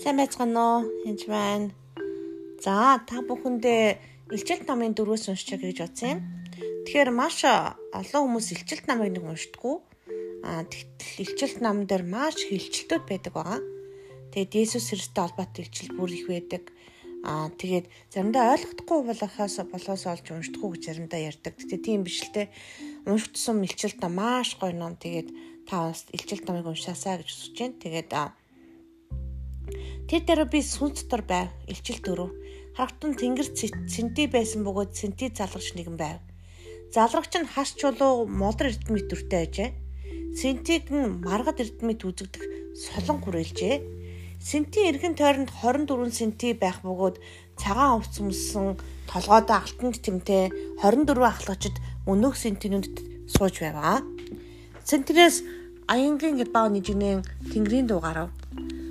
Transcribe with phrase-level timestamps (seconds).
[0.00, 0.88] Сайн байцгаана уу?
[1.04, 1.76] Энд байна.
[2.64, 6.20] За, та бүхэндээ илчилт намын дөрвөөс уншчих гэж бодсон юм.
[6.88, 9.76] Тэгэхээр маш олон хүмүүс илчилт намыг нэг уншдаггүй.
[10.40, 13.60] Аа, тэгтэл илчилт нам дээр маш хилчилтүүд байдаг байгаа.
[14.32, 16.64] Тэгээд Есүс Христтэй холбоотой илчил бүр их байдаг.
[17.20, 21.60] Аа, тэгээд заримдаа ойлгохдохгүй болохоос болоос олж уншдаггүй гэж заримдаа ярьдаг.
[21.60, 22.48] Тэгтээ тийм биш л те.
[23.04, 24.96] Уншигдсан илчилт нам маш гоё ном.
[24.96, 25.28] Тэгээд
[25.68, 27.76] та бас илчилт намыг уншаасаа гэж хүсэж байна.
[27.84, 28.08] Тэгээд
[30.10, 31.54] Тэр дээр би сүн дотор байв.
[31.70, 32.34] Илчил дөрөв.
[32.74, 36.18] Харагтун тэнгэр цэнти байсан бөгөөд цэнти залгагч нэгэн байв.
[36.90, 39.70] Залгагч нь хас чулуу модор эрдэмэд дүртэй ажээ.
[40.34, 42.42] Сентиг нь маргад эрдэмэд үзэгдэх
[42.74, 43.76] солон хүрээлжээ.
[44.42, 47.22] Сенти эргэн тойронд 24 сенти байх бөгөөд
[47.54, 50.50] цагаан овц өмссөн толгойдоо алтанд тэмтэй
[50.82, 51.78] 24 ахлагчид
[52.10, 54.02] өнөөх сентинүүдэд сууж байваа.
[54.82, 55.46] Сентинээс
[55.86, 57.22] аянгийн гэр баа нэгнэн
[57.54, 58.34] тэнгэрийн дуу гарав.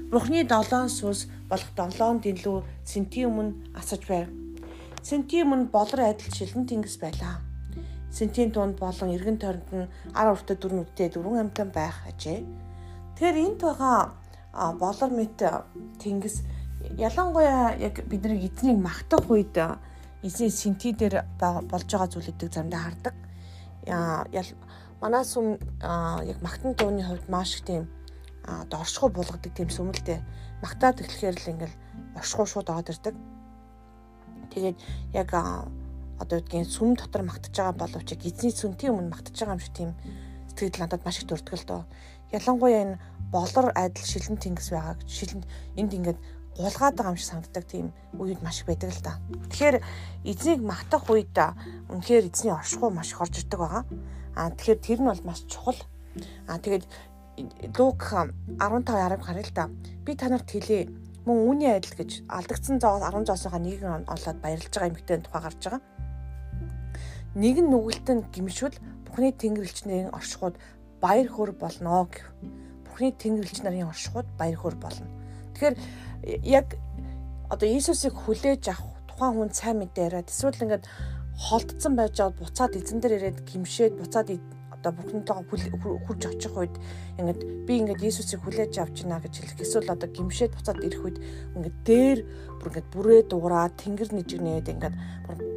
[0.09, 4.25] Бурхны долоон сүнс болох долоон дэлүү сентийн өмнө асаж байв.
[5.05, 7.37] Сентийн өмнө болор адил шилэн тэнгис байлаа.
[8.09, 12.41] Сентийн тунд болон эргэн тойронд нь ар уртаа дөрвөн үдтэй дөрвөн амтан байх ажээ.
[12.41, 13.97] Тэгэхээр энд байгаа
[14.81, 15.37] болор мэт
[16.01, 16.41] тэнгис
[16.97, 19.53] ялангуяа яг бидний эзнийг магтах үед
[20.25, 23.15] эзэн сенти дээр болж байгаа зүйлүүдийг заримдаа хардаг.
[25.01, 25.61] Манай сүм
[26.25, 27.85] яг магтан дууны хувьд маш их тийм
[28.65, 30.19] одоо оршихуй булгадаг тийм сүмэлтэй
[30.63, 31.75] магтаад эхлэхээр л ингээл
[32.17, 33.15] оршихуй шууд ороод ирдэг.
[34.53, 34.77] Тэгээд
[35.13, 35.29] яг
[36.19, 39.91] одоо үггийн сүм дотор магтаж байгаа боловч эзний сүнтийн өмнө магтаж байгаа юм шиг тийм
[40.51, 41.81] сэтгэл надад маш их төрдөг л доо.
[42.35, 42.99] Ялангуяа энэ
[43.31, 45.43] болор айдал шилэн тэнгис байгаа гэж шилэн
[45.79, 46.19] энд ингээд
[46.59, 47.87] гулгаад байгаа юм шиг санагддаг тийм
[48.19, 49.13] үед маш их байдаг л да.
[49.47, 49.77] Тэгэхээр
[50.27, 51.31] эзнийг магтах үед
[51.87, 53.83] үнэхээр эзний оршихуй маш их орж ирдэг байгаа.
[54.35, 55.79] Аа тэгэхээр тэр нь бол маш чухал.
[56.51, 56.83] Аа тэгээд
[57.77, 58.01] Лук
[58.59, 59.69] 15:10 харъя л да.
[60.05, 60.89] Би танарт хэлье.
[61.25, 65.41] Мөн үүний адил гэж алдагдсан зоогоос 10 зоосоо нэг нь олоод баярлж байгаа эмэгтэй тухай
[65.41, 65.81] гарч байгаа.
[67.35, 70.55] Нэг нь нүгэлтэн гимшвэл Бухны тэнгэрлэгчнэрийн оршихуд
[71.01, 72.25] баяр хөөр болно гэв.
[72.85, 75.07] Бухны тэнгэрлэгч нарын оршихуд баяр хөөр болно.
[75.53, 75.75] Тэгэхээр
[76.45, 76.77] яг
[77.49, 80.85] одоо Иесусыг хүлээж авах тухайн хүн сайн мэдээ яриад эсвэл ингээд
[81.35, 84.29] холдсон байж байгаа буцаад эзэн дээр ирээд гимшээд буцаад
[84.79, 85.71] одоо бүхнтэйгээ
[86.07, 86.75] хурж очих үед
[87.19, 91.17] ингээд би ингээд Иесусыг хүлээж авч байна гэж хэлэх эсвэл одоо гимшээд буцаад ирэх үед
[91.59, 92.19] ингээд дээр
[92.63, 94.95] бүр ингээд бүрээ дуураад тэнгэр нэжигнээд ингээд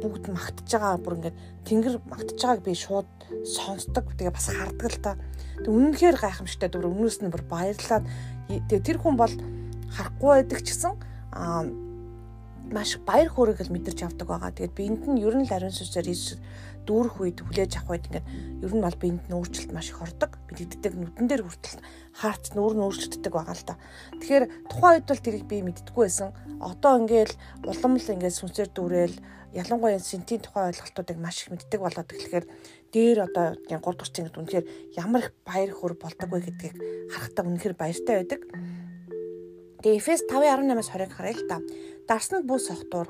[0.03, 3.07] бүгд магтаж байгаа бүр ингээд тэнгэр магтаж байгааг би шууд
[3.47, 5.11] сонсдог тэгээ бас хардаг л та.
[5.63, 8.03] Тэг үнэнхээр гайхамшигтай дүр өмнөөс нь бүр баярлаад
[8.51, 9.33] тэгээ тэр хүн бол
[9.95, 10.93] харахгүй байдаг ч гэсэн
[11.31, 11.63] аа
[12.73, 14.51] маш баяр хөөргийг л мэдэрч авдаг байгаа.
[14.51, 16.07] Тэгээд биэнд нь ер нь л ариун сүнсээр
[16.87, 18.27] дүүрэх үед хүлээж авах үед ингээд
[18.63, 20.31] ер нь бол биед нь өөрчлөлт маш их ордог.
[20.51, 21.79] Мэддэгдэг нүдэн дээр хүртэл
[22.19, 23.75] хаарч нүүр нь өөрчлөгддөг байгаа л да.
[24.19, 26.29] Тэгэхээр тухайн үед бол тэрийг би мэддэггүй байсан.
[26.59, 27.33] Одоо ингээл
[27.65, 29.17] улам л ингээд сүнсээр дүүрэл
[29.53, 32.45] ялангуяа сентийн тухайн ойлголтуудыг маш их мэддэг болоод тэгэхээр
[32.89, 34.65] дээр одоо 3 дахь цэнгт үнэхээр
[34.97, 36.75] ямар их баяр хөөр болдог вэ гэдгийг
[37.13, 38.41] харахтаа үнэхээр баяртай байдаг.
[39.85, 41.57] Тэгээ Эфес 5:18-аас 20-ыг харъя л та.
[42.09, 43.07] Дарсанд бүс сохтуур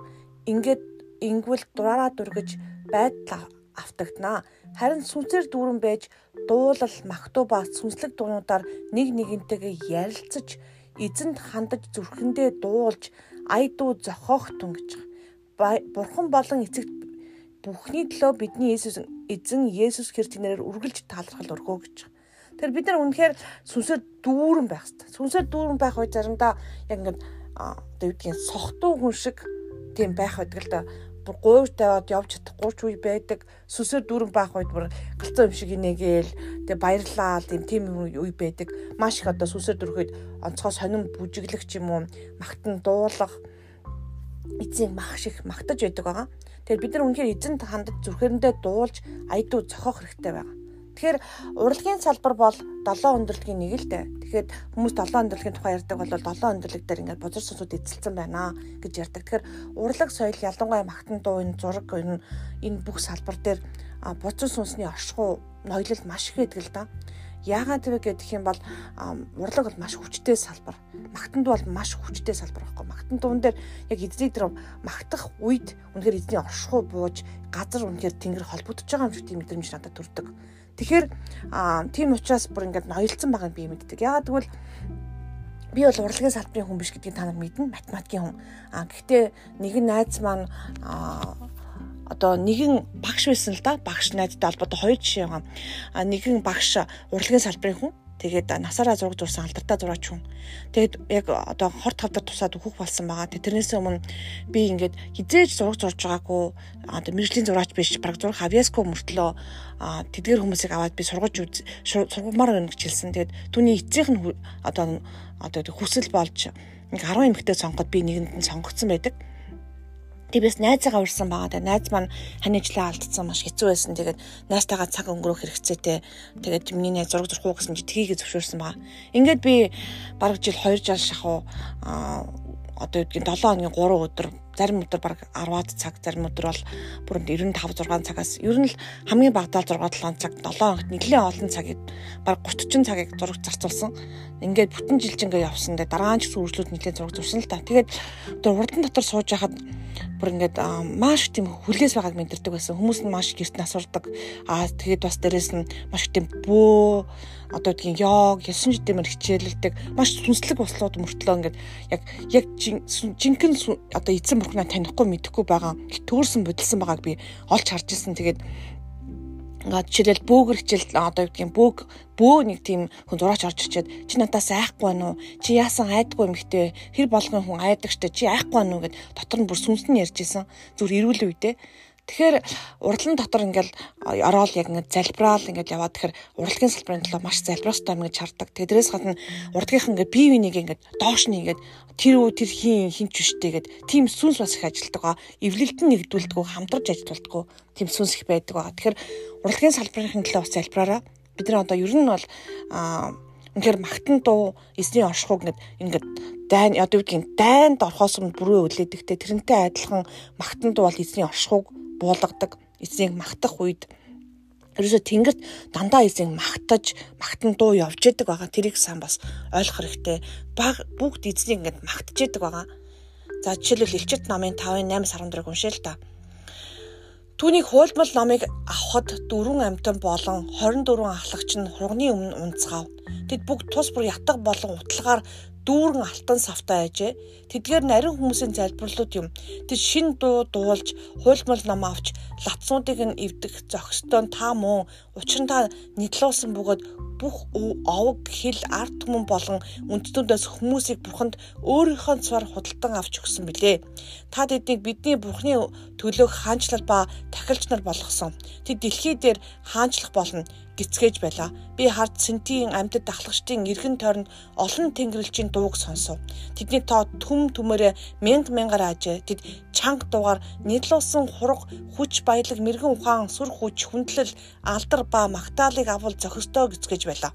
[0.49, 0.83] ингээд
[1.23, 2.59] ингвэл дураараа дүргэж
[2.91, 4.43] байдал автагдана.
[4.77, 6.09] Харин сүнсээр дүүрэн байж
[6.47, 8.63] дуулал, магтуу ба сүнслэг дуунуудаар
[8.93, 10.57] нэг нэгэнтэйгээ ярилцаж,
[10.97, 13.09] эзэнд хандаж зүрхэндээ дуулж,
[13.49, 14.89] ая дуу зохиох түнгэж.
[15.57, 17.03] Бурхан болон эцэгт
[17.63, 18.99] бүхний төлөө бидний Есүс
[19.31, 21.97] эзэн Есүс Христээр үргэлж талархал өргөө гэж.
[22.59, 23.33] Тэр бид нар үнэхээр
[23.63, 25.09] сүнсээр дүүрэн байх хэрэгтэй.
[25.15, 26.59] Сүнсээр дүүрэн байх үе заримдаа
[26.91, 27.19] яг ингээд
[27.55, 29.37] одоо юу гэдгийг сохтуу хүн шиг
[29.95, 30.79] тийм байх байдаг л да
[31.25, 33.39] бүр гуйж тавиад явж чадахгүй ч үе байдаг.
[33.67, 36.31] Сүсээр дүүрэн байх үед бүр галцсан юм шиг инээгээл
[36.67, 38.67] тэгээ баярлаа тийм тийм үе байдаг.
[38.99, 40.11] Маш их одоо сүсээр дүрхэд
[40.43, 42.01] онцгой сонин бүжиглэх ч юм уу
[42.39, 43.33] магтан дуулах
[44.59, 46.27] эзэн мах шиг магтаж байдаг байгаа.
[46.63, 48.95] Тэгэхээр бид нар үнэхээр эзэнт хандаж зүрхэрэндээ дуулж
[49.31, 50.62] аядуу зохиох хэрэгтэй байгаа.
[50.93, 51.17] Тэгэхээр
[51.57, 54.03] урлагийн салбар бол 7 өндөрлөгийн нэг л дээ.
[54.21, 54.47] Тэгэхээр
[54.77, 56.21] хүмүүс 7 өндөрлөгийн тухай ярьдаг бол 7
[56.53, 59.25] өндөрлөг дээр ингээд бузар сүнсүүд эзэлсэн байна гэж ярьдаг.
[59.25, 59.43] Тэгэхээр
[59.73, 62.21] урлаг соёл ялангуяа магтан дуу энэ зураг энэ
[62.61, 63.59] энэ бүх салбар дээр
[64.21, 66.83] бузар сүнсний оршихуй ноёлол маш их байдаг л да.
[67.43, 68.59] Яагаад вэ гэдэг юм бол
[69.35, 70.79] урлаг бол маш хүчтэй салбар.
[71.11, 72.87] Магтанд бол маш хүчтэй салбар байхгүй.
[72.87, 73.59] Магтан дуун дээр
[73.91, 79.15] яг эзнийг тэр магтах үед үнэхээр эзний оршихуй бууж газар үнэхээр тэнгэр холбогдож байгаа юм
[79.15, 80.27] шиг тийм мэдрэмж надад төрдөг.
[80.77, 81.05] Тэгэхээр
[81.93, 84.01] тийм учраас бүр ингээд ноёлцсон байгааг би мэддэг.
[84.01, 84.49] Яагаад гэвэл
[85.73, 87.69] би бол урлагийн салбарын хүн биш гэдгийг та нар мэднэ.
[87.69, 88.35] Математикийн хүн.
[88.73, 89.23] А гэхдээ
[89.61, 90.49] нэгэн найз маань
[92.09, 93.77] одоо нэгэн багш байсан л да.
[93.77, 95.43] Багш найзтай холбоотой хоёр жишээ байгаа.
[95.93, 96.81] А нэгэн багш
[97.13, 97.93] урлагийн салбарын хүн.
[98.23, 100.23] Тэгээд насаараа зураг зурсан алдартай зураач хүн.
[100.71, 103.27] Тэгээд яг одоо хорт тавдар тусаад өөхөх болсон байгаа.
[103.27, 103.99] Тэрнээс өмнө
[104.47, 106.55] би ингээд хизээж зураг зурж байгаагүй
[106.87, 109.35] одоо мэрэгжлийн зураач биш, баг зураг хавьяско мөртлөө
[110.15, 111.35] тэдгэр хүмүүсийг аваад би сургаж
[111.83, 113.11] сургамаар байна гэж хэлсэн.
[113.11, 114.23] Тэгээд түүний эцсийнх нь
[114.63, 115.03] одоо
[115.43, 116.55] одоо хүсэл болж
[116.95, 119.19] нэг 10 эмэгтэй сонгоход би нэгэнд нь сонгогдсон байдаг.
[120.33, 121.53] Тэгээс найзаагаа урьсан байгаа.
[121.53, 122.09] Тэгээ найз маань
[122.41, 123.93] ханижлаа алдсан маш хэцүү байсан.
[123.93, 124.17] Тэгээд
[124.49, 126.01] найзтайгаа цаг өнгөрөх хэрэгцээтэй.
[126.41, 128.81] Тэгээд миний найз зураг зурх уу гэсэн чи тгийгээ зөвшөөрсөн байгаа.
[129.13, 129.69] Ингээд би
[130.17, 131.45] бараг жил 2 жил шахуу
[131.85, 134.27] одоо үдгийн 7 хоногийн 3 өдөр
[134.57, 136.61] зарим өдөр баг 10-аад цаг зарим өдөр бол
[137.07, 138.75] бүр 95 6 цагаас ер нь л
[139.09, 141.79] хамгийн багадаа 6 7 цаг 7 хоногт нэлээд олон цагийг
[142.27, 143.93] баг 30 40 цагийг зураг зарцуулсан.
[144.41, 145.77] Ингээд бүтэн жилжингээ явсан.
[145.77, 147.61] Тэгээ дараа нь ч үргэлжлүүд нэлээд зураг зурсан л та.
[147.61, 147.89] Тэгээд
[148.41, 149.53] одоо урдан дотор сууж байхад
[150.19, 150.57] бүр ингээд
[150.97, 152.75] маш тийм хүлээс байгааг мэдэрдэг байсан.
[152.75, 154.09] Хүмүүс нь маш гэрт насурдаг.
[154.49, 157.05] Аа тэгээд бас дээрэс нь маш тийм бөө
[157.53, 161.57] одоо гэдгийг йог, ёсон жидэмэр хичээлэлдэг маш сүнслэг услууд мөртлөө ингээд
[161.93, 162.01] яг
[162.33, 165.73] яг жинхэнэ одоо эзэн бурхнаа танихгүй мэдэхгүй байгаа
[166.07, 167.17] төөрсөн бодилсан байгааг би
[167.49, 168.13] олж харж ирсэн.
[168.19, 168.39] Тэгээд
[169.63, 171.77] ингээд жишээлбэл бөөгөр хичээл одоо гэдгийг бөөг
[172.19, 175.19] бөө нэг тийм хүн зураач орж ирчээд чи надаас айхгүй байна уу?
[175.39, 176.75] Чи яасан айдгүй юм хтэй?
[176.91, 180.19] Хэр болгон хүн айдаг штэ чи айхгүй байна уу гэд дотор нь бүр сүнсэн ярьж
[180.19, 180.43] исэн.
[180.75, 181.55] Зүр эрүүл үедээ
[182.03, 182.35] Тэгэхээр
[182.83, 183.71] урдлан дотор ингээл
[184.03, 188.49] ороод яг ингээд залбираал ингээд яваад тэгэхээр урлагийн салбарын төлөө маш залбираастай юм гэж хардаг.
[188.51, 189.15] Тэдрээс гадна
[189.55, 191.63] урдгийнх ингээд бие биенийг ингээд доош нь ингээд
[191.95, 195.15] тэр үү тэр хин хинч үштэй гэд тийм сүнс бас их ажилтдаг.
[195.39, 197.47] Эвлэлтэн нэгдүүлдэг, хамтарч ажилтдаг.
[197.71, 198.75] Тийм сүнс их байдаг.
[198.75, 198.99] Тэгэхээр
[199.47, 201.01] урлагийн салбарын төлөө бас залбираараа
[201.39, 202.25] бид нар одоо ер нь бол
[202.67, 203.15] аа
[203.55, 206.05] үнэхээр магтан дуу эзний оршихуг ингээд ингээд
[206.49, 210.03] дайн одоо юу гэдгийг дайнд орохоос өмнө бүрөө үлээдэгтэй тэрнтэй адилхан
[210.41, 211.69] магтан дуу бол эзний оршихуг
[212.01, 213.89] буулгадаг эзнийг магтах үед
[214.77, 215.39] ерөөсө тэнгэрт
[215.73, 218.49] дандаа эзэн магтаж магтан дуу явж яадаг байгаа.
[218.49, 219.21] Тэрийг сайн бас
[219.53, 220.17] ойлгох хэрэгтэй.
[220.57, 222.65] Баг бүгд эзнийг ингээд магтаж яадаг байгаа.
[223.43, 225.93] За жишээлбэл элчит намын 5-ын 8-аас 14 уншъя л та.
[227.37, 232.87] Түүнийг хуйлмал номыг авахад дөрвөн амтан болон 24 ахлагч нь хурганы өмнө унцгаав.
[233.27, 235.21] Тэд бүгд тус бүр ятг болон утлагаар
[235.67, 237.11] дүүрэн алтан савтай ажээ.
[237.51, 239.27] Тэдгээр нарийн хүмүүсийн залбирлууд юм.
[239.67, 240.87] Тэд шин дуу дуулж,
[241.23, 242.11] хуйлмал ном авч,
[242.45, 244.87] латснуудыг нь эвдэх зохистой та мөн
[245.19, 245.69] учир нь та
[245.99, 246.81] нийтлүүлсэн бөгөөд
[247.21, 253.77] бүх овог хил арт түмэн болон үндэстнүүдээс хүмүүсийг бурханд өөрийнхөө цаар худалдан авч өгсөн билээ.
[254.33, 255.53] Та тэднийг бидний бурхны
[256.01, 258.33] төлөөх хаанчлал ба тахилч нар болгосон.
[258.65, 259.39] Тэд дэлхий дээр
[259.71, 260.43] хаанчлах болно
[260.77, 261.49] гисгэж байлаа.
[261.77, 264.27] Би хард Сентийн амьтад дахлагчдын эргэн тойронд
[264.57, 266.17] олон тэнгэрлэгчийн дууг сонсов.
[266.57, 267.93] Тэдний тоо түм түмээрээ
[268.25, 269.21] мянга мянгаар ажээ.
[269.21, 269.39] Тэд
[269.69, 271.61] чанга дуугаар нийтлүүлсэн хураг,
[271.95, 274.33] хүч баялаг, мэрэгэн ухаан, сүр хүч, хүндлэл,
[274.65, 277.33] алдар ба магтаалыг авал зохистой гисгэж байлаа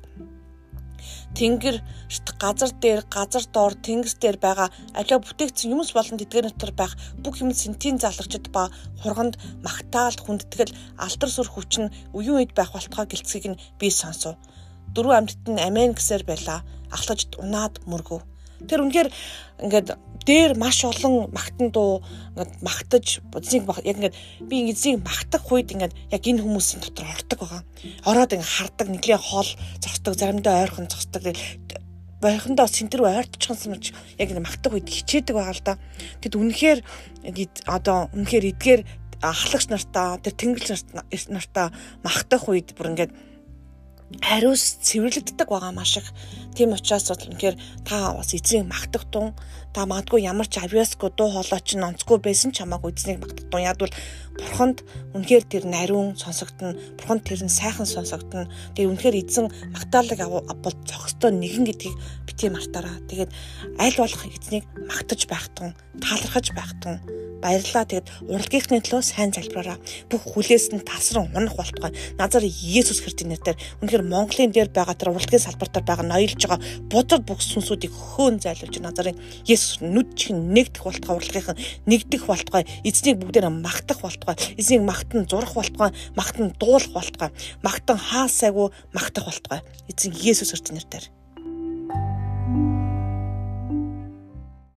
[1.36, 4.68] тэнгэрт газар дээр газар доор тэнгис дээр байгаа
[4.98, 6.92] аливаа бүтээгдсэн юмс болон тэдгээр дотор байх
[7.22, 8.62] бүх юм сентийн залгачд ба
[9.00, 9.34] хурганд
[9.66, 14.34] магтаал хүндэтгэл алдар сүр хүч нь үеийн үед байх болтгой гэлцгийг нь би сонсов.
[14.94, 16.64] Дөрвөн амьтад нь амен гэсээр байла.
[16.96, 18.22] Ахлагчд унаад мөргөв.
[18.66, 19.08] Тэр үнэхээр
[19.62, 19.88] ингээд
[20.26, 22.02] дээр маш олон магтан дуу
[22.34, 23.06] ингээд магтаж
[23.38, 27.62] эзнийг яг ингээд би эзнийг магтах үед ингээд яг энэ хүмүүсийн дотор ордог байгаа.
[28.04, 29.50] Ороод ингээд хардаг нэглээ хоол
[29.82, 31.22] зогсдог, заримдаа ойрхон зогсдог.
[32.18, 35.74] Бойхондоо сентэр ойртчихсан ч яг ингээд магтах үед хичээдэг байгаа л да.
[36.20, 36.78] Тэгэд үнэхээр
[37.70, 38.82] одоо үнэхээр эдгээр
[39.22, 40.94] ахлагч нартаа тэр тэнгэлж
[41.30, 43.12] нартаа магтах үед бүр ингээд
[44.24, 46.08] хариус цэвэрлэгддэг байгаа маш их.
[46.56, 49.36] Тийм учраас бол үнэхээр та бас эзнийг магтах тун
[49.76, 53.60] та магадгүй ямар ч авиаско дуу хоолой ч онцгүй байсан ч хамаагүй эзнийг магтах тун
[53.60, 53.92] яг бол
[54.40, 54.80] бурханд
[55.12, 56.72] үнэхээр тэр нариун сонсогдно.
[56.96, 58.48] Бурханд тэр нь сайхан сонсогдно.
[58.72, 59.46] Тэгээ үнэхээр эзэн
[59.76, 62.96] магтаалыг авбал зохистой нэгэн гэдгийг бити мартаараа.
[63.12, 63.30] Тэгээд
[63.76, 67.84] аль болох эзнийг магтаж байх тун, талархаж байх тун баярлаа.
[67.86, 69.78] Тэгэд урлагийнхны төлөө сайн залбираараа.
[70.10, 71.92] Бүх хүлээс нь тасран унах болтугай.
[72.18, 76.60] Назар Есүс Христийн нэрээр үнэхээр Монголын дээр байгаа тэр урлагийн салбар дээр байгаа ноёлж байгаа
[76.90, 82.64] бодол бүх сүнсүүдийг хөөн зайлуулж назарын Есүс нүд чин нэгдэх болтугай урлагийнх нь нэгдэх болтугай.
[82.84, 84.36] Эзнийг бүгдээр магтах болтугай.
[84.56, 85.90] Эзнийг магтан зурах болтугай.
[86.16, 87.30] Магтан дуулах болтугай.
[87.62, 89.60] Магтан хаасайгүй магтах болтугай.
[89.90, 91.17] Эзэн Есүс Христийн нэрээр